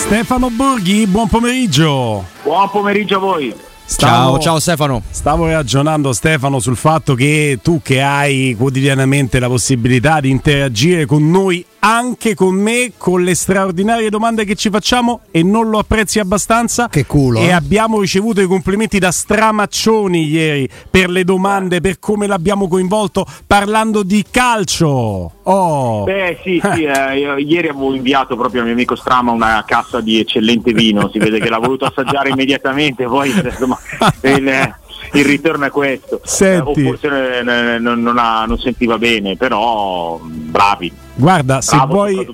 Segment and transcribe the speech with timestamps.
[0.00, 2.24] Stefano Borghi, buon pomeriggio.
[2.42, 3.54] Buon pomeriggio a voi.
[3.96, 5.02] Ciao, ciao Stefano.
[5.10, 11.28] Stavo ragionando Stefano sul fatto che tu che hai quotidianamente la possibilità di interagire con
[11.28, 16.18] noi, anche con me, con le straordinarie domande che ci facciamo e non lo apprezzi
[16.18, 16.88] abbastanza.
[16.88, 17.40] Che culo.
[17.40, 17.52] E eh?
[17.52, 24.02] abbiamo ricevuto i complimenti da stramaccioni ieri per le domande, per come l'abbiamo coinvolto parlando
[24.02, 25.32] di calcio.
[25.42, 26.04] Oh.
[26.04, 30.20] Beh sì, sì eh, ieri avevo inviato proprio al mio amico Strama una cassa di
[30.20, 33.78] eccellente vino, si vede che l'ha voluto assaggiare immediatamente, poi insomma,
[34.22, 34.74] il,
[35.12, 36.20] il ritorno è questo.
[36.24, 36.80] Senti.
[36.82, 40.92] Eh, o forse eh, non, non ha- non sentiva bene, però bravi.
[41.20, 42.26] Guarda, se Bravo vuoi,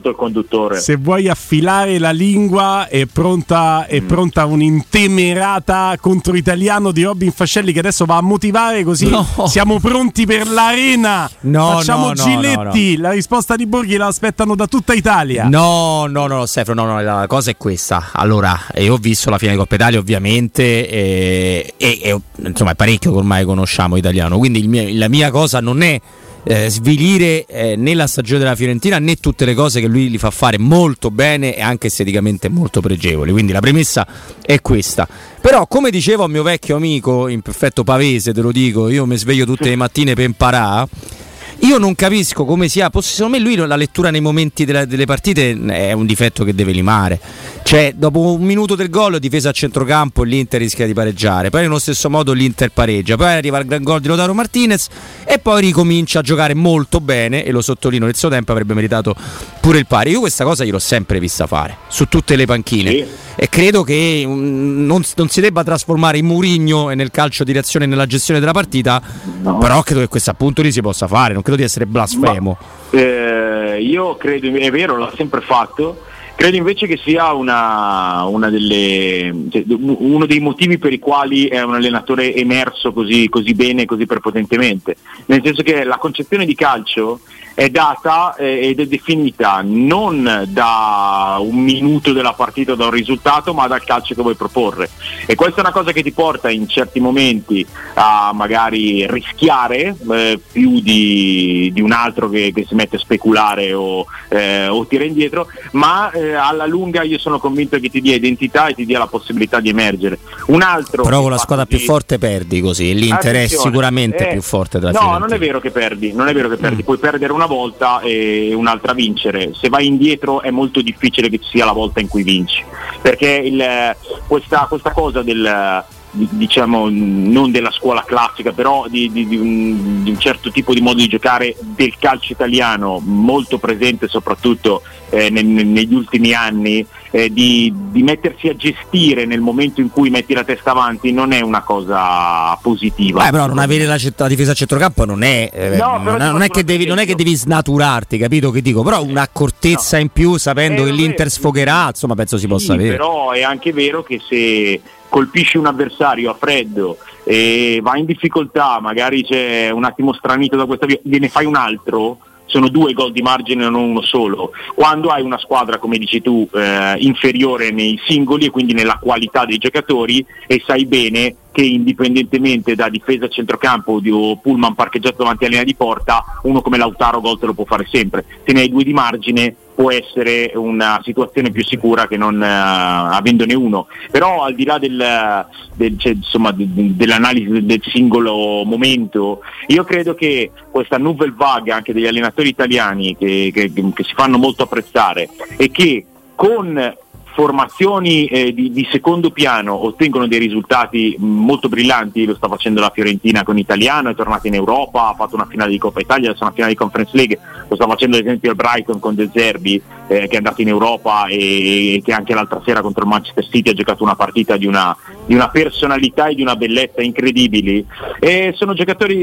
[0.81, 4.07] se vuoi affilare la lingua, è pronta, è Mm.
[4.07, 9.27] pronta un'intemerata contro italiano di Robin Fascelli che adesso va a motivare così No.
[9.47, 11.29] siamo pronti per l'arena.
[11.41, 12.97] No, Facciamo no, no, Giletti.
[12.97, 15.49] La risposta di Borghi la aspettano da tutta Italia.
[15.49, 18.11] No, no, no, Stefano, no, no, la cosa è questa.
[18.13, 22.75] Allora, io ho visto la fine di Coppa Italia, ovviamente, e, e- e, insomma è
[22.75, 24.39] parecchio che ormai conosciamo italiano.
[24.39, 26.01] Quindi il mio- la mia cosa non è
[26.49, 30.17] eh, svilire eh, né la stagione della Fiorentina né tutte le cose che lui li
[30.17, 33.33] fa fare molto bene e anche esteticamente molto pregevoli.
[33.33, 34.07] Quindi la premessa
[34.41, 35.09] è questa.
[35.41, 39.17] Però, come dicevo a mio vecchio amico, in perfetto pavese, te lo dico, io mi
[39.17, 40.89] sveglio tutte le mattine per imparare.
[41.61, 43.17] Io non capisco come sia possibile.
[43.17, 46.73] Secondo me lui la lettura nei momenti della- delle partite è un difetto che deve
[46.73, 47.19] limare.
[47.63, 51.51] Cioè, dopo un minuto del gol, difesa a centrocampo, l'Inter rischia di pareggiare.
[51.51, 53.17] Poi, nello stesso modo, l'Inter pareggia.
[53.17, 54.89] Poi arriva il gran gol di Lotaro Martinez
[55.25, 57.45] e poi ricomincia a giocare molto bene.
[57.45, 59.15] E lo sottolineo, nel suo tempo avrebbe meritato
[59.61, 60.11] pure il pari.
[60.11, 62.91] Io questa cosa gliel'ho sempre vista fare su tutte le panchine.
[62.91, 63.07] Sì.
[63.37, 67.85] E credo che mm, non, non si debba trasformare in Murigno nel calcio di reazione
[67.85, 69.01] e nella gestione della partita.
[69.43, 69.59] No.
[69.59, 71.35] Però credo che questo appunto lì si possa fare.
[71.35, 72.57] Non credo di essere blasfemo.
[72.91, 76.03] Eh, io credo, è vero, l'ha sempre fatto.
[76.35, 81.63] Credo invece che sia una, una delle, cioè, uno dei motivi per i quali è
[81.63, 84.97] un allenatore emerso così, così bene, così prepotentemente.
[85.27, 87.21] Nel senso che la concezione di calcio
[87.57, 93.55] è data eh, ed è definita non da un minuto della partita da un risultato,
[93.55, 94.91] ma dal calcio che vuoi proporre.
[95.25, 100.39] E questa è una cosa che ti porta in certi momenti a magari rischiare eh,
[100.53, 105.05] più di, di un altro che, che si mette a speculare o, eh, o tira
[105.05, 108.99] indietro, ma eh, alla lunga io sono convinto che ti dia identità e ti dia
[108.99, 110.19] la possibilità di emergere.
[110.49, 112.95] Un altro Però con la squadra fatto più di- forte perdi così.
[112.95, 115.27] L'Inter è sicuramente eh, più forte della No, Fiorentina.
[115.27, 116.61] non è vero che perdi, non è vero che Mm.
[116.61, 119.53] perdi, puoi perdere una volta e un'altra vincere.
[119.55, 122.63] Se vai indietro è molto difficile che ci sia la volta in cui vinci,
[123.01, 123.97] perché il-
[124.27, 130.03] questa, questa cosa del di- diciamo non della scuola classica però di, di- di un,
[130.03, 134.81] di un certo tipo di modo di giocare del calcio italiano molto presente soprattutto
[135.11, 136.85] eh, ne- negli ultimi anni
[137.17, 141.33] eh, di, di mettersi a gestire nel momento in cui metti la testa avanti non
[141.33, 145.23] è una cosa positiva Eh, però non avere la, cet- la difesa a centrocampo non
[145.23, 148.61] è, eh, No, non, non è che devi, non è che devi snaturarti, capito che
[148.61, 148.83] dico?
[148.83, 152.97] Però un'accortezza in più sapendo Eh, che l'Inter sfogherà, insomma, penso si possa Sì, avere.
[152.97, 158.79] Però è anche vero che se colpisci un avversario a freddo e va in difficoltà,
[158.81, 163.13] magari c'è un attimo stranito da questa via, gliene fai un altro, sono due gol
[163.13, 164.53] di margine e non uno solo.
[164.75, 169.45] Quando hai una squadra, come dici tu, eh, inferiore nei singoli e quindi nella qualità
[169.45, 174.11] dei giocatori e sai bene che indipendentemente da difesa centrocampo o di-
[174.43, 177.89] pullman parcheggiato davanti alla linea di porta, uno come Lautaro gol te lo può fare
[177.91, 178.27] sempre.
[178.45, 182.47] Se ne hai due di margine può essere una situazione più sicura che non eh,
[182.47, 183.87] avendone uno.
[184.11, 190.15] Però al di là del, del- cioè, insomma, de- dell'analisi del singolo momento, io credo
[190.15, 195.31] che questa nouvelle vague anche degli allenatori italiani che, che- che si fanno molto apprezzare
[195.57, 196.05] e che
[196.35, 196.95] con
[197.37, 202.89] formazioni eh, di, di secondo piano ottengono dei risultati molto brillanti, lo sta facendo la
[202.89, 206.45] Fiorentina con Italiano, è tornata in Europa, ha fatto una finale di Coppa Italia, adesso
[206.45, 207.39] una finale di Conference League,
[207.69, 210.69] lo sta facendo ad esempio il Brighton con De Zerbi eh, che è andato in
[210.69, 214.57] Europa e, e che anche l'altra sera contro il Manchester City ha giocato una partita
[214.57, 214.97] di una,
[215.27, 217.85] di una personalità e di una bellezza incredibili.
[218.19, 218.75] E sono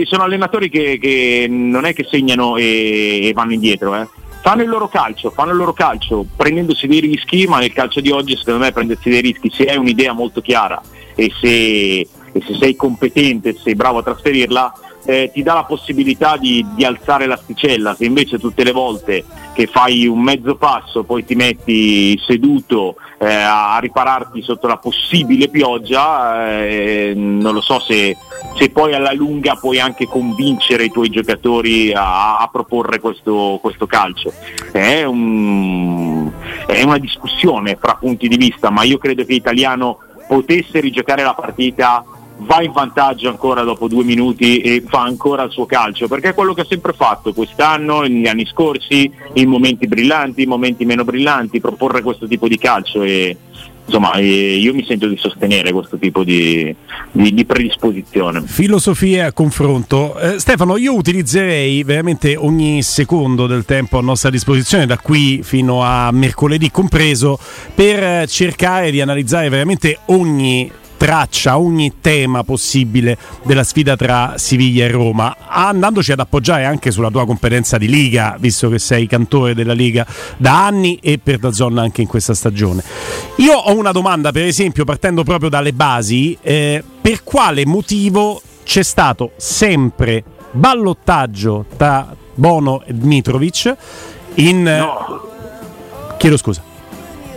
[0.03, 4.67] sono allenatori che, che non è che segnano e, e vanno indietro, eh fanno il
[4.67, 8.59] loro calcio, fanno il loro calcio prendendosi dei rischi, ma nel calcio di oggi secondo
[8.59, 10.81] me prendersi dei rischi se hai un'idea molto chiara
[11.15, 12.07] e se, e
[12.45, 14.73] se sei competente, se sei bravo a trasferirla,
[15.05, 19.23] eh, ti dà la possibilità di, di, alzare l'asticella, se invece tutte le volte
[19.53, 25.49] che fai un mezzo passo poi ti metti seduto eh, a ripararti sotto la possibile
[25.49, 28.17] pioggia, eh, non lo so se,
[28.57, 33.85] se, poi alla lunga puoi anche convincere i tuoi giocatori a, a proporre questo, questo
[33.85, 34.33] calcio.
[34.71, 36.31] È, un,
[36.65, 41.33] è una discussione fra punti di vista, ma io credo che l'italiano potesse rigiocare la
[41.33, 42.03] partita
[42.37, 46.33] va in vantaggio ancora dopo due minuti e fa ancora il suo calcio, perché è
[46.33, 51.03] quello che ha sempre fatto quest'anno, negli anni scorsi, in momenti brillanti, in momenti meno
[51.03, 53.37] brillanti, proporre questo tipo di calcio e
[53.85, 56.73] insomma io mi sento di sostenere questo tipo di,
[57.11, 58.41] di, di predisposizione.
[58.45, 60.17] Filosofia a confronto.
[60.17, 65.83] Eh, Stefano, io utilizzerei veramente ogni secondo del tempo a nostra disposizione, da qui fino
[65.83, 67.37] a mercoledì compreso,
[67.75, 70.71] per cercare di analizzare veramente ogni
[71.03, 77.09] traccia ogni tema possibile della sfida tra Siviglia e Roma, andandoci ad appoggiare anche sulla
[77.09, 80.07] tua competenza di Liga, visto che sei cantore della Liga
[80.37, 82.81] da anni e per da zona anche in questa stagione.
[83.39, 88.81] Io ho una domanda, per esempio, partendo proprio dalle basi, eh, per quale motivo c'è
[88.81, 93.75] stato sempre ballottaggio tra Bono e Dmitrovic
[94.35, 94.63] in...
[94.63, 95.21] No.
[96.17, 96.71] Chiedo scusa.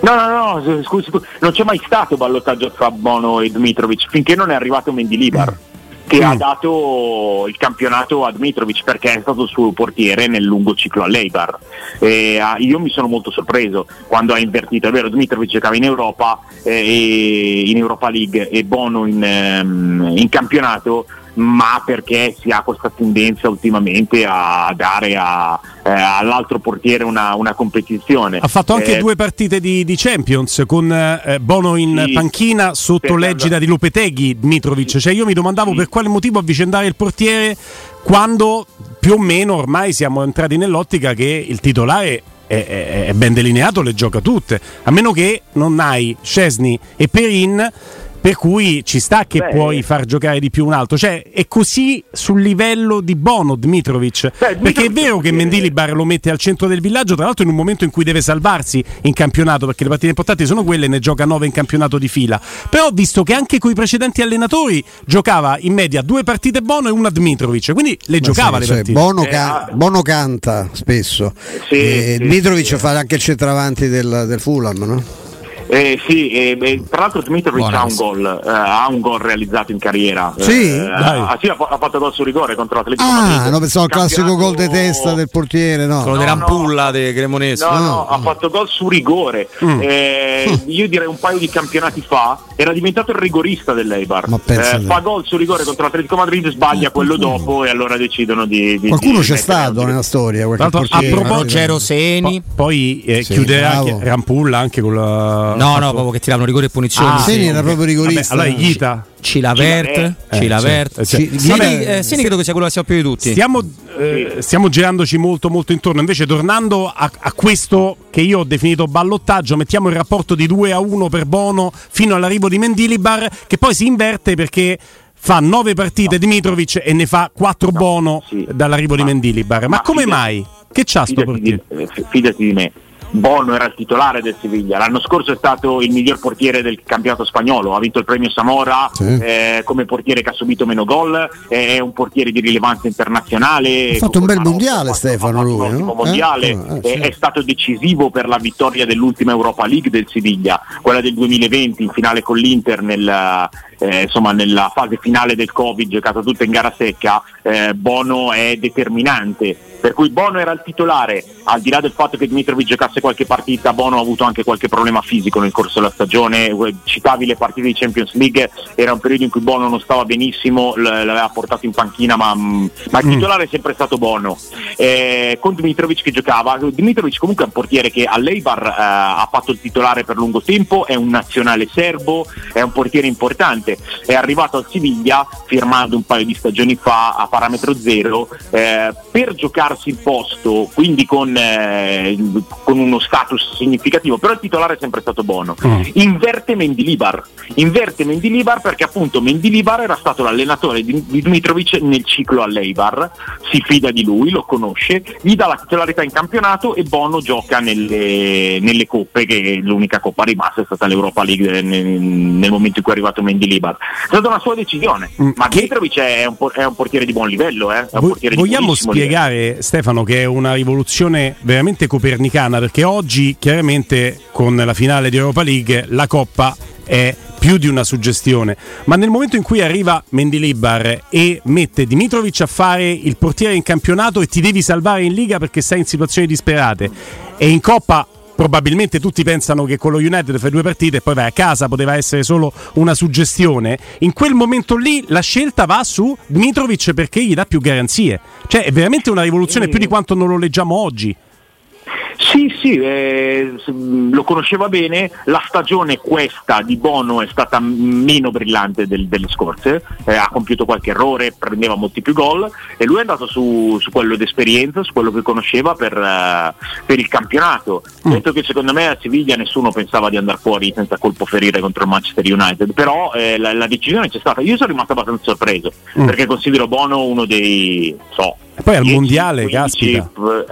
[0.00, 1.10] No, no, no, scusi,
[1.40, 5.50] non c'è mai stato ballottaggio tra Bono e Dmitrovic finché non è arrivato Mendilibar.
[5.52, 5.74] Mm
[6.06, 6.22] che mm.
[6.22, 11.02] ha dato il campionato a Dmitrovic perché è stato il suo portiere nel lungo ciclo
[11.02, 11.58] all'Eibar.
[11.98, 15.84] E, uh, io mi sono molto sorpreso quando ha invertito, è vero, Dmitrovic giocava in
[15.84, 21.06] Europa, eh, in Europa League e Bono in, um, in campionato
[21.36, 27.54] ma perché si ha questa tendenza ultimamente a dare a, eh, all'altro portiere una, una,
[27.54, 28.38] competizione.
[28.38, 32.74] Ha fatto anche eh, due partite di, di Champions con eh, Bono in sì, panchina
[32.74, 34.96] sotto l'egida di Lopeteghi, Dmitrovic.
[34.98, 35.76] Cioè io mi domandavo sì.
[35.76, 37.56] per quale motivo avvicendare il portiere
[38.02, 38.66] quando
[38.98, 43.94] più o meno ormai siamo entrati nell'ottica che il titolare è, è, ben delineato, le
[43.94, 47.72] gioca tutte, a meno che non hai Scesni e Perin
[48.26, 50.98] per cui ci sta che Beh, puoi far giocare di più un altro.
[50.98, 54.32] Cioè, è così sul livello di Bono Dmitrovic.
[54.36, 57.50] Beh, perché è vero che Mendilibar lo mette al centro del villaggio, tra l'altro in
[57.50, 60.98] un momento in cui deve salvarsi in campionato, perché le partite importanti sono quelle, ne
[60.98, 62.40] gioca 9 in campionato di fila.
[62.68, 66.88] Però ho visto che anche con i precedenti allenatori giocava in media due partite Bono
[66.88, 68.92] e una Dmitrovic, quindi le Ma giocava sì, le partite.
[68.92, 71.32] Bono, eh, ca- Bono, canta spesso.
[71.68, 75.25] Sì, sì, Dmitrovic fa anche il centravanti del, del Fulham, no?
[75.68, 79.78] Eh, sì, eh, tra l'altro Dmitrovic ha un, gol, eh, ha un gol realizzato in
[79.78, 80.32] carriera.
[80.38, 83.50] Sì, eh, ah, sì ha, ha, fatto gol su rigore contro l'Atletico ah, Madrid.
[83.50, 86.02] non pensavo al classico gol di testa del portiere, no.
[86.02, 87.64] Quello no, di Rampulla no, di Cremonese.
[87.64, 89.48] No, no, no, ha fatto gol su rigore.
[89.64, 89.80] Mm.
[89.82, 94.28] Eh, io direi un paio di campionati fa era diventato il rigorista dell'Eibar.
[94.46, 98.78] Eh, fa gol su rigore contro l'Atletico Madrid, sbaglia quello dopo e allora decidono di...
[98.78, 100.46] di Qualcuno di c'è stato nella storia.
[100.46, 102.42] A proposito, Ruggero Seni.
[102.54, 105.54] poi eh, sì, chiuderà anche Rampulla anche con la...
[105.56, 107.08] No, no, proprio che tiravano rigore e punizioni.
[107.08, 108.34] Ah, Seni era proprio rigorista.
[108.34, 109.06] Vabbè, allora Ghita.
[109.20, 111.04] Cilavert, eh, Cilavert.
[111.04, 113.30] Cioè, Seni, eh, Seni credo che sia quello che sappiamo più di tutti.
[113.32, 113.60] Stiamo,
[113.98, 116.00] eh, stiamo girandoci molto molto intorno.
[116.00, 120.72] Invece, tornando a, a, questo che io ho definito ballottaggio, mettiamo il rapporto di 2
[120.72, 124.78] a 1 per Bono fino all'arrivo di Mendilibar, che poi si inverte perché
[125.12, 126.18] fa 9 partite no.
[126.18, 128.46] Dimitrovic e ne fa 4 no, Bono sì.
[128.52, 129.62] dall'arrivo ma, di Mendilibar.
[129.62, 130.46] Ma, ma come fidati, mai?
[130.70, 131.62] Che c'ha sto portiere?
[132.10, 132.72] Fidati di me
[133.10, 137.24] Bono era il titolare del Siviglia, l'anno scorso è stato il miglior portiere del campionato
[137.24, 139.18] spagnolo, ha vinto il premio Samora sì.
[139.18, 143.92] eh, come portiere che ha subito meno gol, è un portiere di rilevanza internazionale.
[143.92, 145.94] Ha fatto un bel mondiale Stefano lui, no?
[145.94, 146.76] mondiale, eh?
[146.76, 146.92] Eh, sì.
[146.94, 151.90] è, stato decisivo per la vittoria dell'ultima Europa League del Siviglia, quella del 2020 in
[151.90, 153.48] finale con l'Inter nel,
[153.78, 158.56] eh, insomma, nella fase finale del Covid, giocata tutta in gara secca, eh, Bono è
[158.56, 163.00] determinante per cui Bono era il titolare, al di là del fatto che Dmitrovic giocasse
[163.00, 166.52] qualche partita, Bono ha avuto anche qualche problema fisico nel corso della stagione,
[166.82, 170.74] citavi le partite di Champions League, era un periodo in cui Bono non stava benissimo,
[170.76, 173.10] l'aveva portato in panchina, ma, mm, ma il mm.
[173.10, 174.36] titolare è sempre stato Bono.
[174.76, 179.52] Eh, con Dmitrovic che giocava, Dmitrovic comunque è un portiere che all'Eibar eh, ha fatto
[179.52, 183.65] il titolare per lungo tempo, è un nazionale serbo, è un portiere importante,
[184.04, 189.34] è arrivato al Siviglia firmando un paio di stagioni fa a parametro zero eh, per
[189.34, 192.16] giocare darsi il posto, quindi con, eh,
[192.62, 195.54] con, uno status significativo, però il titolare è sempre stato buono.
[195.64, 195.82] Mm.
[195.94, 197.22] Inverte Mendilibar,
[197.54, 203.10] inverte Mendilibar perché appunto Mendilibar era stato l'allenatore di, di Dmitrovic nel ciclo all'Eibar,
[203.50, 207.58] si fida di lui, lo conosce, gli dà la titolarità in campionato e Bono gioca
[207.58, 212.82] nelle, nelle coppe, che l'unica coppa rimasta è stata l'Europa League nel, nel momento in
[212.82, 213.76] cui è arrivato Mendilibar Mendilibar.
[213.76, 215.62] È stata una sua decisione, mm, ma che...
[215.62, 217.72] Mitrovic è un, è un, portiere di buon livello.
[217.72, 217.86] Eh?
[217.92, 219.62] Vo- vogliamo spiegare, livello.
[219.62, 225.42] Stefano, che è una rivoluzione veramente copernicana, perché oggi chiaramente con la finale di Europa
[225.42, 231.04] League la Coppa è più di una suggestione, ma nel momento in cui arriva Mendilibar
[231.08, 235.38] e mette Dimitrovic a fare il portiere in campionato e ti devi salvare in Liga
[235.38, 236.90] perché sei in situazioni disperate
[237.36, 238.06] e in Coppa
[238.36, 241.66] probabilmente tutti pensano che con lo United fai due partite e poi vai a casa,
[241.66, 243.78] poteva essere solo una suggestione.
[244.00, 248.20] In quel momento lì la scelta va su Dmitrovic perché gli dà più garanzie.
[248.46, 251.16] Cioè è veramente una rivoluzione più di quanto non lo leggiamo oggi.
[252.18, 258.86] Sì, sì, eh, lo conosceva bene, la stagione questa di Bono è stata meno brillante
[258.86, 263.00] del, delle scorse, eh, ha compiuto qualche errore, prendeva molti più gol e lui è
[263.00, 267.82] andato su, su quello d'esperienza, su quello che conosceva per, uh, per il campionato.
[268.08, 268.12] Mm.
[268.12, 271.84] Detto che secondo me a Siviglia nessuno pensava di andare fuori senza colpo ferire contro
[271.84, 274.40] il Manchester United, però eh, la, la, decisione c'è stata.
[274.40, 276.06] Io sono rimasto abbastanza sorpreso mm.
[276.06, 277.94] perché considero Bono uno dei...
[278.14, 280.10] So, e poi al mondiale, 15, caspita.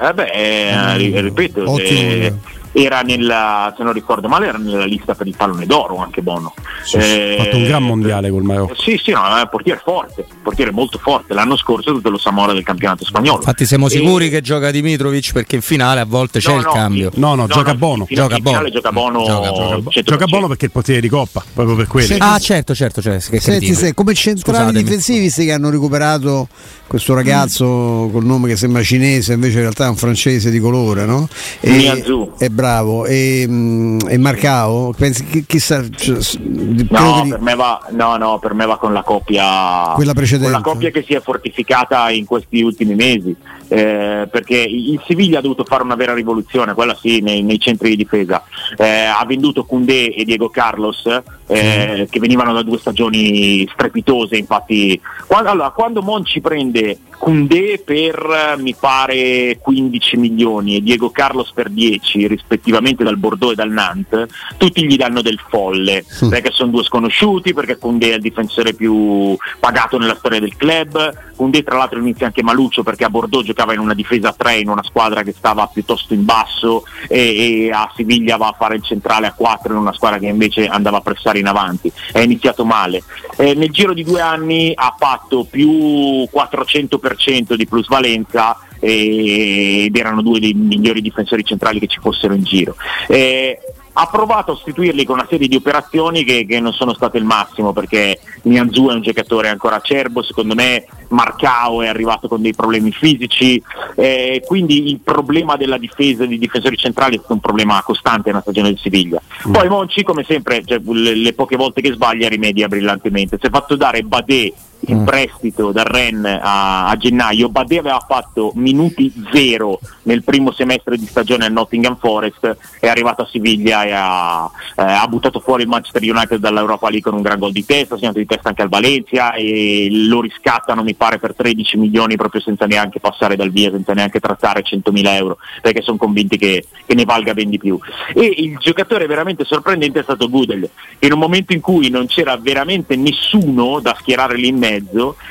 [0.09, 2.33] Eh beh, eh, ripeto, eh,
[2.75, 6.53] era nella, se non ricordo male, era nella lista per il pallone d'oro anche Bono.
[6.83, 8.75] Sì, eh, ha fatto un gran mondiale col Marocco.
[8.75, 11.35] Sì, sì, no, è un portiere forte, portiere molto forte.
[11.35, 13.39] L'anno scorso è tutto lo Samora del campionato spagnolo.
[13.39, 14.31] Infatti siamo sicuri e...
[14.31, 17.11] che gioca Dimitrovic perché in finale a volte c'è no, il cambio.
[17.15, 18.07] No, no, gioca Bono.
[18.09, 18.69] Gioca Bono.
[18.69, 22.17] Gioca Bono, gioca, gioca, gioca Bono perché è il portiere di Coppa, proprio per quello.
[22.19, 24.83] Ah, certo, certo, cioè, Senti, se, come centrali Scusatemi.
[24.83, 26.49] difensivi che hanno recuperato
[26.87, 28.13] questo ragazzo mm.
[28.13, 31.29] col nome che sembra cinese, invece in realtà è un francese di colore, no?
[31.61, 32.05] E,
[32.39, 33.05] è bravo.
[33.07, 34.93] E e, e Marcao?
[34.97, 35.83] Pensi che chissà.
[35.89, 39.93] Cioè, no, per me va, no, no, per me va con la coppia.
[39.95, 40.53] Quella precedente.
[40.53, 43.35] Con la coppia che si è fortificata in questi ultimi mesi.
[43.67, 47.91] Eh, perché il Siviglia ha dovuto fare una vera rivoluzione, quella sì, nei, nei centri
[47.91, 48.43] di difesa.
[48.77, 51.07] Eh, ha venduto Koundé e Diego Carlos,
[51.47, 52.05] eh, mm.
[52.11, 54.37] che venivano da due stagioni strepitose.
[54.37, 61.53] Infatti, quando, allora, quando Monci prende Koundé per mi pare 15 milioni e Diego Carlos
[61.53, 66.29] per 10, rispettivamente dal Bordeaux e dal Nantes, tutti gli danno del folle, mm.
[66.29, 71.33] perché sono due sconosciuti, perché Koundé è il difensore più pagato nella storia del club,
[71.37, 74.59] Koundé tra l'altro inizia anche Maluccio perché a Bordeaux giocava in una difesa a 3
[74.59, 78.77] in una squadra che stava piuttosto in basso e, e, a Siviglia va a fare
[78.77, 81.91] il centrale a 4 in una squadra che invece andava a pressare in avanti.
[82.13, 83.03] È iniziato male.
[83.37, 90.41] Eh, nel giro di due anni ha fatto più 400% di plusvalenza ed erano due
[90.41, 92.77] dei migliori difensori centrali che ci fossero in giro.
[93.09, 93.59] Eh,
[93.97, 97.25] ha provato a sostituirli con una serie di operazioni che, che non sono state il
[97.25, 102.55] massimo perché Nianzù è un giocatore ancora acerbo, secondo me Marcao è arrivato con dei
[102.55, 103.63] problemi fisici,
[103.95, 108.43] eh, quindi il problema della difesa di difensori centrali è stato un problema costante nella
[108.43, 109.21] stagione del Siviglia.
[109.49, 109.53] Mm.
[109.53, 113.51] Poi Monci come sempre, cioè, le, le, poche volte che sbaglia rimedia brillantemente, si è
[113.51, 114.53] fatto dare Badé
[114.87, 115.05] in mm.
[115.05, 121.07] prestito dal Ren a, a, gennaio, Badé aveva fatto minuti zero nel primo semestre di
[121.07, 125.69] stagione al Nottingham Forest, è arrivato a Siviglia e ha, eh, ha buttato fuori il
[125.69, 128.63] Manchester United dall'Europa League con un gran gol di testa, ha segnato di testa anche
[128.63, 133.51] al Valencia e lo riscattano mi pare per 13 milioni proprio senza neanche passare dal
[133.51, 137.59] via, senza neanche trattare 100.000 euro, perché sono convinti che, che, ne valga ben di
[137.59, 137.79] più.
[138.15, 140.69] E il giocatore veramente sorprendente è stato Gudel,
[141.01, 144.74] in un momento in cui non c'era veramente nessuno da schierare lì in mezzo,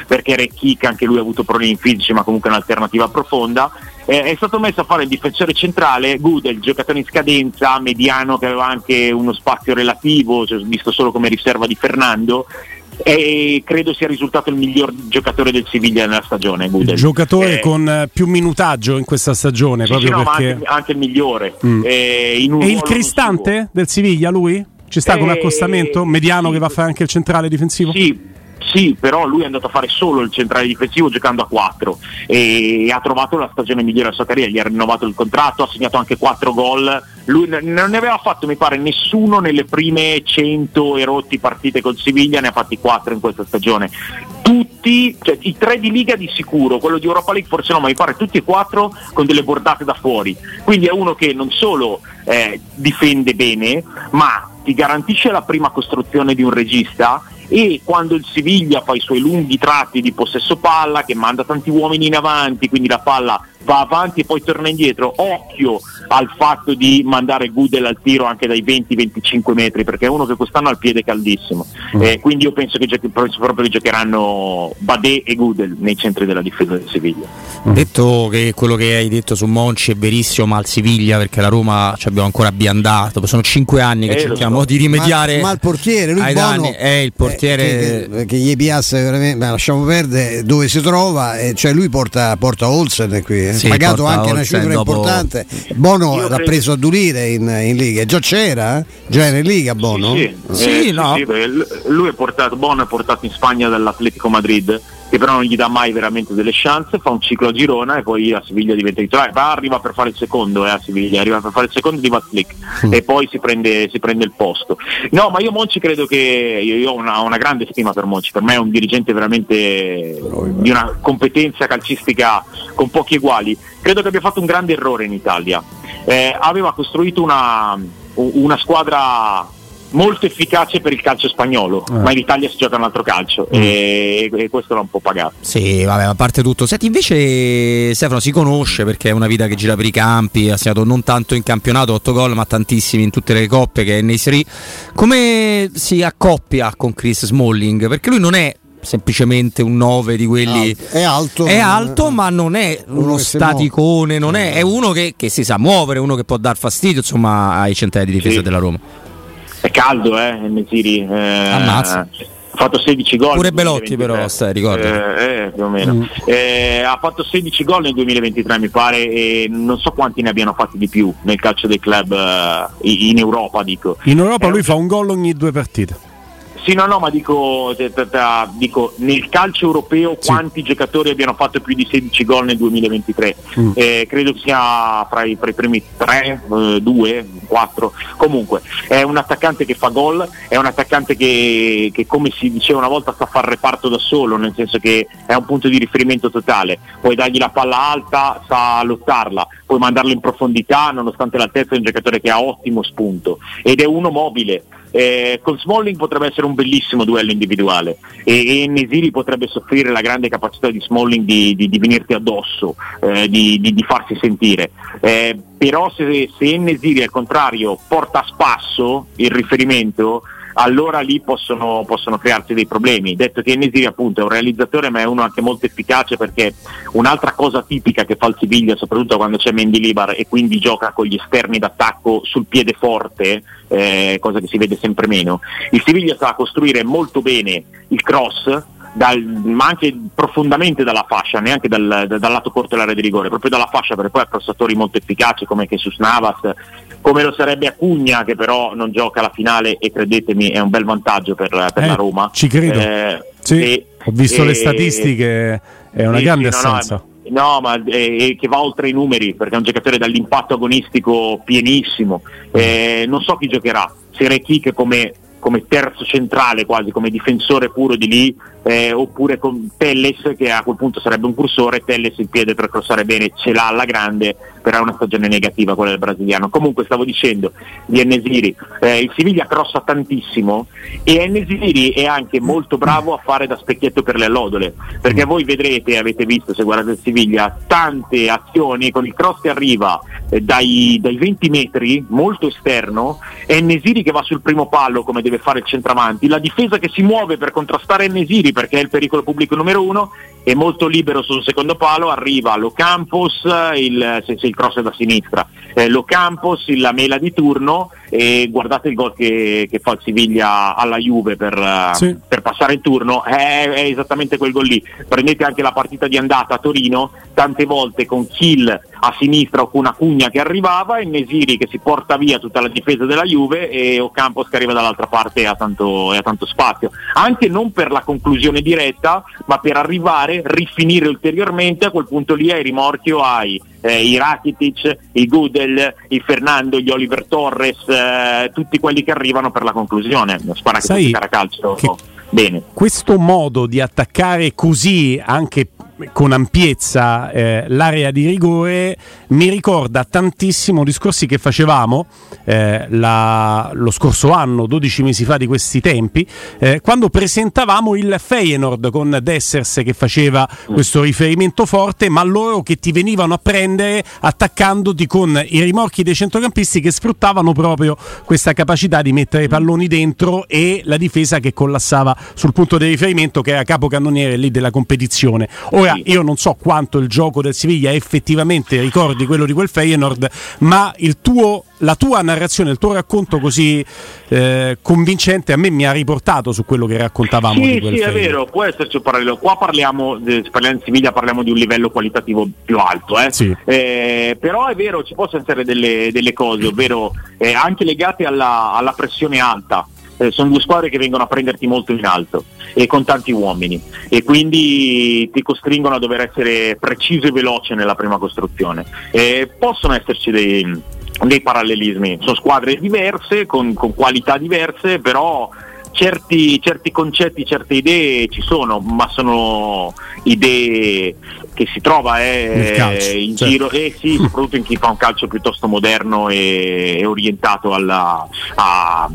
[0.07, 3.71] perché Recchica anche lui ha avuto problemi fisici ma comunque un'alternativa profonda,
[4.05, 8.47] eh, è stato messo a fare il difensore centrale, Gudel, giocatore in scadenza, mediano che
[8.47, 12.45] aveva anche uno spazio relativo, cioè, visto solo come riserva di Fernando,
[12.97, 16.69] e credo sia risultato il miglior giocatore del Siviglia nella stagione.
[16.69, 16.95] Gudel.
[16.95, 20.51] Giocatore eh, con eh, più minutaggio in questa stagione, sì, proprio no, perché...
[20.51, 21.57] anche, anche, il migliore.
[21.65, 21.83] Mm.
[21.85, 24.63] Eh, e il cristante del Siviglia, lui?
[24.89, 26.05] Ci sta come eh, accostamento?
[26.05, 27.91] Mediano sì, che va a fare anche il centrale difensivo?
[27.91, 28.19] Sì,
[28.59, 32.89] sì, però lui è andato a fare solo il centrale difensivo giocando a 4 e
[32.91, 35.97] ha trovato la stagione migliore della sua carriera, gli ha rinnovato il contratto, ha segnato
[35.97, 37.03] anche 4 gol.
[37.25, 42.41] Lui non ne aveva fatto, mi pare, nessuno nelle prime 100 erotti partite col Siviglia,
[42.41, 43.89] ne ha fatti 4 in questa stagione.
[44.41, 47.87] Tutti, cioè i tre di Liga di sicuro, quello di Europa League forse no, ma
[47.87, 50.35] mi pare tutti e quattro con delle bordate da fuori.
[50.63, 56.33] Quindi è uno che non solo eh, difende bene, ma ti garantisce la prima costruzione
[56.33, 61.03] di un regista e quando il Siviglia fa i suoi lunghi tratti di possesso palla
[61.03, 65.13] che manda tanti uomini in avanti quindi la palla va avanti e poi torna indietro.
[65.15, 70.25] Occhio al fatto di mandare Gudel al tiro anche dai 20-25 metri, perché è uno
[70.25, 71.65] che quest'anno ha il piede caldissimo.
[71.95, 72.01] Mm.
[72.01, 76.41] Eh, quindi io penso che giochi, proprio che giocheranno Badé e Gudel nei centri della
[76.41, 77.27] difesa del Siviglia.
[77.67, 77.73] Mm.
[77.73, 81.47] Detto che quello che hai detto su Monci è verissimo, ma al Siviglia, perché la
[81.47, 84.65] Roma ci abbiamo ancora abbiandato, sono 5 anni che eh, cerchiamo so.
[84.65, 85.37] di rimediare.
[85.37, 89.45] Ma, ma, il portiere, lui Bono, è il portiere eh, che, che, gli piace veramente,
[89.45, 93.52] lasciamo perdere dove si trova, eh, cioè lui porta, porta Olsen qui, eh.
[93.57, 94.91] Sì, pagato anche una cifra dopo...
[94.91, 95.45] importante.
[95.75, 96.43] Bono l'ha credo...
[96.43, 98.79] preso a Dulire in, in Liga, già c'era?
[98.79, 98.85] Eh?
[99.07, 100.15] Già era in Liga Bono?
[100.15, 100.63] Sì, sì.
[100.63, 101.15] sì, no.
[101.15, 101.25] sì
[101.85, 104.81] lui è portato, Bono è portato in Spagna dall'Atletico Madrid
[105.13, 108.01] che però non gli dà mai veramente delle chance, fa un ciclo a Girona e
[108.01, 111.39] poi a Siviglia diventa titolare, va arriva per fare il secondo eh, a Siviglia, arriva
[111.39, 112.55] per fare il secondo di Vatlik
[112.87, 112.93] mm.
[112.93, 114.75] e poi si prende, si prende, il posto.
[115.11, 118.31] No, ma io Monci credo che io, io ho una, una, grande stima per Monci,
[118.31, 120.19] per me è un dirigente veramente
[120.55, 122.43] di una competenza calcistica
[122.73, 123.55] con pochi eguali.
[123.83, 125.61] Credo che abbia fatto un grande errore in Italia.
[126.05, 127.79] Eh, aveva costruito una,
[128.15, 129.47] una squadra
[129.93, 131.93] molto efficace per il calcio spagnolo, eh.
[131.93, 133.61] ma in Italia si gioca un altro calcio mm.
[133.61, 135.33] e, e, questo l'ha un po' pagato.
[135.41, 136.65] Sì, vabbè, a parte tutto.
[136.65, 140.57] Senti, invece Stefano si conosce perché è una vita che gira per i campi, ha
[140.57, 144.01] segnato non tanto in campionato 8 gol, ma tantissimi in tutte le coppe che è
[144.01, 144.43] nei Serie.
[144.93, 147.87] Come si accoppia con Chris Smalling?
[147.87, 152.55] Perché lui non è semplicemente un 9 di quelli è alto, è alto ma non
[152.55, 156.35] è uno staticone non è, è uno che, che, si sa muovere uno che può
[156.35, 158.41] dar fastidio insomma ai centrali di difesa sì.
[158.41, 158.77] della Roma
[159.63, 161.07] è caldo, eh, Nesiri.
[161.09, 161.99] Eh, Ammazza.
[161.99, 163.35] Ha fatto 16 gol.
[163.35, 165.17] Pure Belotti però, stai, ricorda.
[165.17, 165.93] Eh, eh, più o meno.
[165.93, 166.03] Mm.
[166.25, 170.53] Eh, ha fatto 16 gol nel 2023 mi pare e non so quanti ne abbiano
[170.53, 173.97] fatti di più nel calcio dei club eh, in Europa dico.
[174.03, 176.11] In Europa lui fa un gol ogni due partite.
[176.65, 177.75] Sì, no, no, ma dico,
[178.53, 180.27] dico nel calcio europeo sì.
[180.27, 183.35] quanti giocatori abbiano fatto più di 16 gol nel 2023?
[183.59, 183.71] Mm.
[183.73, 186.43] Eh, credo sia fra i, fra i primi 3,
[186.81, 187.93] 2, 4.
[188.15, 192.79] Comunque è un attaccante che fa gol, è un attaccante che, che, come si diceva
[192.79, 196.31] una volta sa fare reparto da solo, nel senso che è un punto di riferimento
[196.31, 196.79] totale.
[197.01, 201.83] Puoi dargli la palla alta, sa lottarla, puoi mandarlo in profondità, nonostante l'altezza è un
[201.83, 204.63] giocatore che ha ottimo spunto ed è uno mobile
[204.95, 210.01] eh, con Smalling potrebbe essere un bellissimo duello individuale e, e Nesiri potrebbe soffrire la
[210.01, 214.71] grande capacità di Smalling di, di, di venirti addosso, eh, di, di, farsi sentire.
[214.99, 221.83] Eh, però se, se Nesiri al contrario porta a spasso il riferimento, allora lì possono,
[221.85, 223.15] possono, crearsi dei problemi.
[223.15, 226.53] Detto che Nesiri appunto è un realizzatore ma è uno anche molto efficace perché
[226.93, 230.91] un'altra cosa tipica che fa il Siviglia, soprattutto quando c'è Mendy Libar e quindi gioca
[230.91, 235.39] con gli esterni d'attacco sul piede forte, eh, cosa che si vede sempre meno,
[235.71, 241.67] il Siviglia sa costruire molto bene il cross dal, ma anche profondamente dalla fascia, neanche
[241.67, 244.97] dal, dal, lato corto dell'area di rigore, proprio dalla fascia perché poi ha crossatori molto
[244.99, 246.39] efficaci come Jesus Navas,
[247.03, 250.85] come lo sarebbe Acugna che però non gioca la finale e credetemi è un bel
[250.85, 252.31] vantaggio per, per eh, la Roma.
[252.33, 252.79] Ci credo.
[252.79, 255.61] Eh, sì, e, ho visto e, le statistiche,
[255.91, 256.95] è una sì, grande sì, assenza.
[256.95, 261.41] No, No, ma eh, che va oltre i numeri perché è un giocatore dall'impatto agonistico
[261.43, 262.21] pienissimo.
[262.51, 265.13] Eh, non so chi giocherà, se Rekic come
[265.43, 270.63] come terzo centrale quasi, come difensore puro di lì, eh, oppure con Telles che a
[270.63, 274.35] quel punto sarebbe un cursore, Telles il piede per crossare bene ce l'ha alla grande,
[274.61, 276.49] però è una stagione negativa quella del brasiliano.
[276.49, 277.51] Comunque stavo dicendo
[277.85, 280.67] di Enesiri, eh, il Siviglia crossa tantissimo
[281.03, 285.43] e Enesiri è anche molto bravo a fare da specchietto per le allodole, perché voi
[285.43, 290.39] vedrete, avete visto se guardate il Siviglia, tante azioni con il cross che arriva eh,
[290.39, 295.59] dai, dai, 20 metri, molto esterno, Enesiri che va sul primo palo come deve fare
[295.59, 299.55] il centravanti, la difesa che si muove per contrastare Enesiri perché è il pericolo pubblico
[299.55, 300.11] numero uno
[300.43, 303.43] è molto libero sul secondo palo, arriva Lo Campos,
[303.75, 307.91] il, se, se il cross è da sinistra, eh, Lo Campos, la mela di turno
[308.09, 312.15] e guardate il gol che, che, fa il Siviglia alla Juve per, sì.
[312.27, 314.83] per passare il turno, è, è, esattamente quel gol lì.
[315.07, 318.69] Prendete anche la partita di andata a Torino, tante volte con Kill
[319.05, 322.61] a sinistra o con una cugna che arrivava e Nesiri che si porta via tutta
[322.61, 326.21] la difesa della Juve e Ocampos che arriva dall'altra parte e ha tanto, e ha
[326.21, 326.91] tanto spazio.
[327.15, 332.51] Anche non per la conclusione diretta, ma per arrivare, rifinire ulteriormente, a quel punto lì
[332.51, 338.79] ai rimorchio hai eh, i Rakitic, i Gudel, i Fernando, gli Oliver Torres, eh, tutti
[338.79, 340.39] quelli che arrivano per la conclusione.
[340.53, 341.73] Spara che Sai, calcio.
[341.73, 341.89] Che
[342.29, 342.63] bene.
[342.73, 345.69] Questo modo di attaccare così anche
[346.11, 348.97] con ampiezza eh, l'area di rigore
[349.29, 352.05] mi ricorda tantissimo discorsi che facevamo
[352.45, 356.25] eh, la, lo scorso anno, 12 mesi fa di questi tempi,
[356.59, 362.75] eh, quando presentavamo il Feyenoord con Dessers che faceva questo riferimento forte, ma loro che
[362.75, 369.01] ti venivano a prendere attaccandoti con i rimorchi dei centrocampisti che sfruttavano proprio questa capacità
[369.01, 373.51] di mettere i palloni dentro e la difesa che collassava sul punto di riferimento che
[373.51, 375.47] era capocannoniere lì della competizione.
[375.71, 380.29] Ora io non so quanto il gioco del Siviglia effettivamente ricordi quello di quel Feyenoord,
[380.59, 383.83] ma tuo, la tua narrazione, il tuo racconto così
[384.29, 387.99] eh, convincente a me mi ha riportato su quello che raccontavamo sì, di quel Sì,
[387.99, 388.17] Feyenoord.
[388.17, 389.37] è vero, può esserci un parallelo.
[389.37, 393.31] Qua parliamo, se parliamo di Siviglia, parliamo di un livello qualitativo più alto, eh?
[393.31, 393.55] Sì.
[393.65, 398.73] Eh, però è vero, ci possono essere delle, delle cose, ovvero eh, anche legate alla,
[398.73, 399.87] alla pressione alta.
[400.17, 403.81] Eh, sono due squadre che vengono a prenderti molto in alto e con tanti uomini
[404.09, 408.85] e quindi ti costringono a dover essere preciso e veloce nella prima costruzione.
[409.11, 410.81] Eh, possono esserci dei,
[411.23, 415.49] dei, parallelismi, sono squadre diverse, con, con qualità diverse, però
[415.93, 421.15] certi, certi, concetti, certe idee ci sono, ma sono idee
[421.53, 423.51] che si trova eh, calcio, in certo.
[423.51, 427.73] giro e eh, sì, soprattutto in chi fa un calcio piuttosto moderno e, e orientato
[427.73, 429.09] alla, a,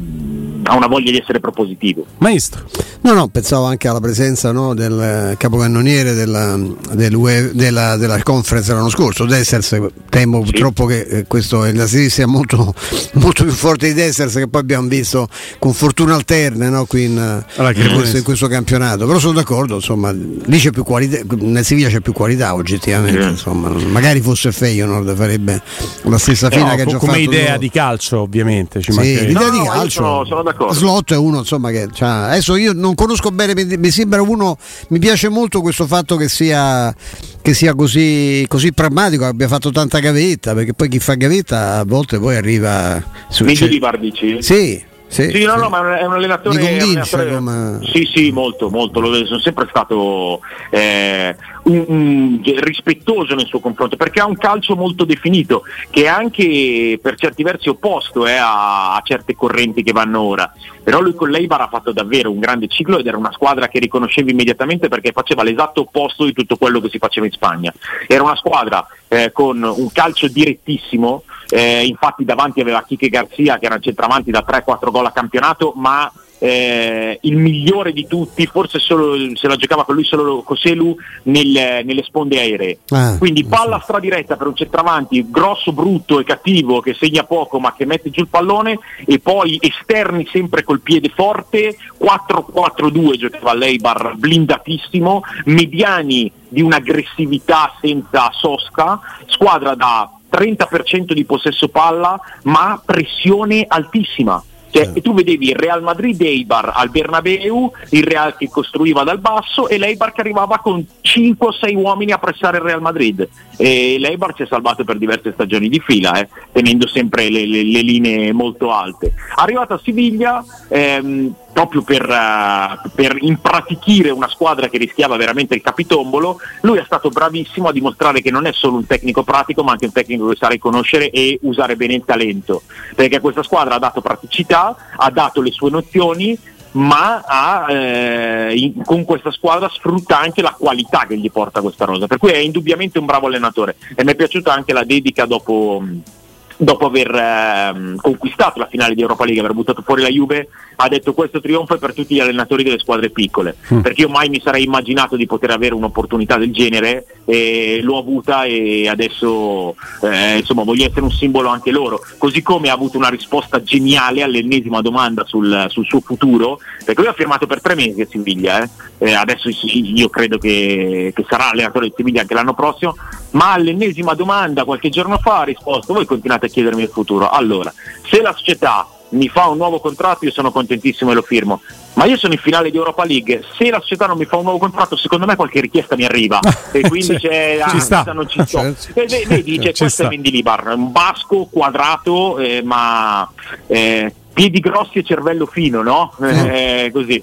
[0.64, 2.04] a una voglia di essere propositivo.
[2.18, 2.64] Maestro.
[3.00, 6.58] No, no, pensavo anche alla presenza no, del capocannoniere della,
[6.92, 10.50] del della, della, conference l'anno scorso, Dessers, temo sì.
[10.50, 12.74] purtroppo che eh, questo la serie sia molto,
[13.14, 17.18] molto, più forte di Dessers che poi abbiamo visto con fortuna alterne no, qui in,
[17.18, 21.64] allora, in, questo, in, questo, campionato, però sono d'accordo, insomma, lì c'è più qualità, nel
[21.64, 23.28] Sevilla c'è più qualità oggettivamente, sì.
[23.28, 25.62] insomma, magari fosse Feyenoord farebbe
[26.02, 27.58] la stessa fine no, che ha già come fatto idea loro.
[27.58, 30.74] di calcio ovviamente, ci sì, l'idea no, di calcio, sono, sono d'accordo.
[30.74, 34.56] Slot è uno insomma che cioè, adesso io non conosco bene, mi, sembra uno,
[34.88, 36.94] mi piace molto questo fatto che sia,
[37.40, 41.84] che sia così, così, pragmatico, abbia fatto tanta gavetta, perché poi chi fa gavetta a
[41.84, 44.42] volte poi arriva su Meglio di Bardici?
[44.42, 44.86] Sì.
[45.10, 46.54] Sì, sì, no, no, ma è un allenatore.
[46.54, 47.80] Mi convince un allenatore, come...
[47.90, 49.00] Sì, sì, molto, molto.
[49.24, 55.04] Sono sempre stato eh, un, un, rispettoso nel suo confronto perché ha un calcio molto
[55.04, 60.20] definito che è anche per certi versi opposto eh, a, a, certe correnti che vanno
[60.20, 60.52] ora.
[60.82, 63.78] Però lui con l'Eibar ha fatto davvero un grande ciclo ed era una squadra che
[63.78, 67.72] riconoscevi immediatamente perché faceva l'esatto opposto di tutto quello che si faceva in Spagna.
[68.06, 71.24] Era una squadra eh, con un calcio direttissimo.
[71.50, 75.72] Eh, infatti davanti aveva Kike Garzia che era un centravanti da 3-4 gol a campionato,
[75.76, 80.96] ma eh, il migliore di tutti, forse solo se la giocava con lui solo Coselu
[81.24, 82.78] nel, nelle sponde aeree.
[82.90, 87.74] Ah, Quindi palla stradiretta per un centravanti grosso, brutto e cattivo che segna poco ma
[87.74, 94.14] che mette giù il pallone e poi esterni sempre col piede forte, 4-4-2 giocava l'Eibar
[94.16, 104.42] blindatissimo, mediani di un'aggressività senza sosca, squadra da 30% di possesso palla ma pressione altissima.
[104.70, 109.18] Cioè, e tu vedevi il Real Madrid Eibar al Bernabeu, il Real che costruiva dal
[109.18, 113.26] basso e l'Eibar che arrivava con 5 o 6 uomini a pressare il Real Madrid.
[113.56, 117.62] E l'Eibar si è salvato per diverse stagioni di fila, eh, tenendo sempre le, le,
[117.64, 119.12] le, linee molto alte.
[119.36, 125.60] Arrivato a Siviglia, ehm, proprio per, uh, per impratichire una squadra che rischiava veramente il
[125.60, 129.72] capitombolo, lui è stato bravissimo a dimostrare che non è solo un tecnico pratico, ma
[129.72, 132.62] anche un tecnico che sa riconoscere e usare bene il talento,
[132.94, 136.38] perché questa squadra ha dato praticità, ha dato le sue nozioni,
[136.72, 141.86] ma ha, eh, in, con questa squadra sfrutta anche la qualità che gli porta questa
[141.86, 143.74] rosa, per cui è indubbiamente un bravo allenatore.
[143.96, 145.82] E mi è piaciuta anche la dedica dopo
[146.58, 150.88] dopo aver ehm, conquistato la finale di Europa League, aver buttato fuori la Juve, ha
[150.88, 153.80] detto questo trionfo è per tutti gli allenatori delle squadre piccole, mm.
[153.80, 158.44] perché io mai mi sarei immaginato di poter avere un'opportunità del genere e l'ho avuta
[158.44, 163.08] e adesso eh, insomma voglio essere un simbolo anche loro, così come ha avuto una
[163.08, 168.00] risposta geniale all'ennesima domanda sul, sul suo futuro, perché lui ha firmato per tre mesi
[168.00, 168.68] a Siviglia, eh?
[168.98, 172.96] Eh, adesso io credo che, che sarà allenatore di Siviglia anche l'anno prossimo,
[173.30, 177.30] ma all'ennesima domanda qualche giorno fa ha risposto voi continuate a chiedermi il futuro.
[177.30, 177.72] Allora,
[178.08, 181.60] se la società mi fa un nuovo contratto io sono contentissimo e lo firmo,
[181.94, 184.42] ma io sono in finale di Europa League, se la società non mi fa un
[184.42, 186.40] nuovo contratto secondo me qualche richiesta mi arriva
[186.72, 188.04] e quindi c'è, ah, ci sta.
[188.12, 188.74] non ci sto.
[188.94, 193.28] E vedi, c'è questo è Mendilibar, un basco quadrato eh, ma
[193.66, 196.12] eh, piedi grossi e cervello fino, no?
[196.20, 197.22] Eh, così.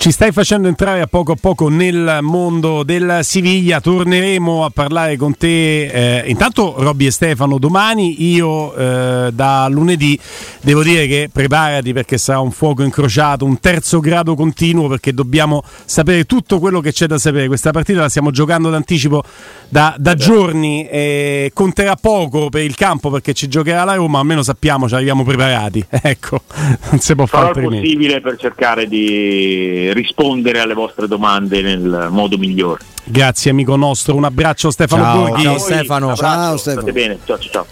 [0.00, 5.16] Ci stai facendo entrare a poco a poco nel mondo del Siviglia, torneremo a parlare
[5.16, 10.16] con te eh, intanto Robby e Stefano domani, io eh, da lunedì
[10.62, 15.64] devo dire che preparati perché sarà un fuoco incrociato, un terzo grado continuo perché dobbiamo
[15.84, 19.24] sapere tutto quello che c'è da sapere, questa partita la stiamo giocando d'anticipo
[19.68, 24.44] da, da giorni, e conterà poco per il campo perché ci giocherà la Roma, almeno
[24.44, 26.42] sappiamo, ci arriviamo preparati, ecco,
[26.90, 27.74] non si può fare altrimenti.
[27.74, 32.84] Farò il possibile per cercare di rispondere alle vostre domande nel modo migliore.
[33.04, 35.42] Grazie amico nostro, un abbraccio Stefano ciao, Borghi.
[35.42, 36.14] Ciao Stefano.
[36.14, 36.80] Ciao Stefano.
[36.80, 37.66] State bene, ciao ciao.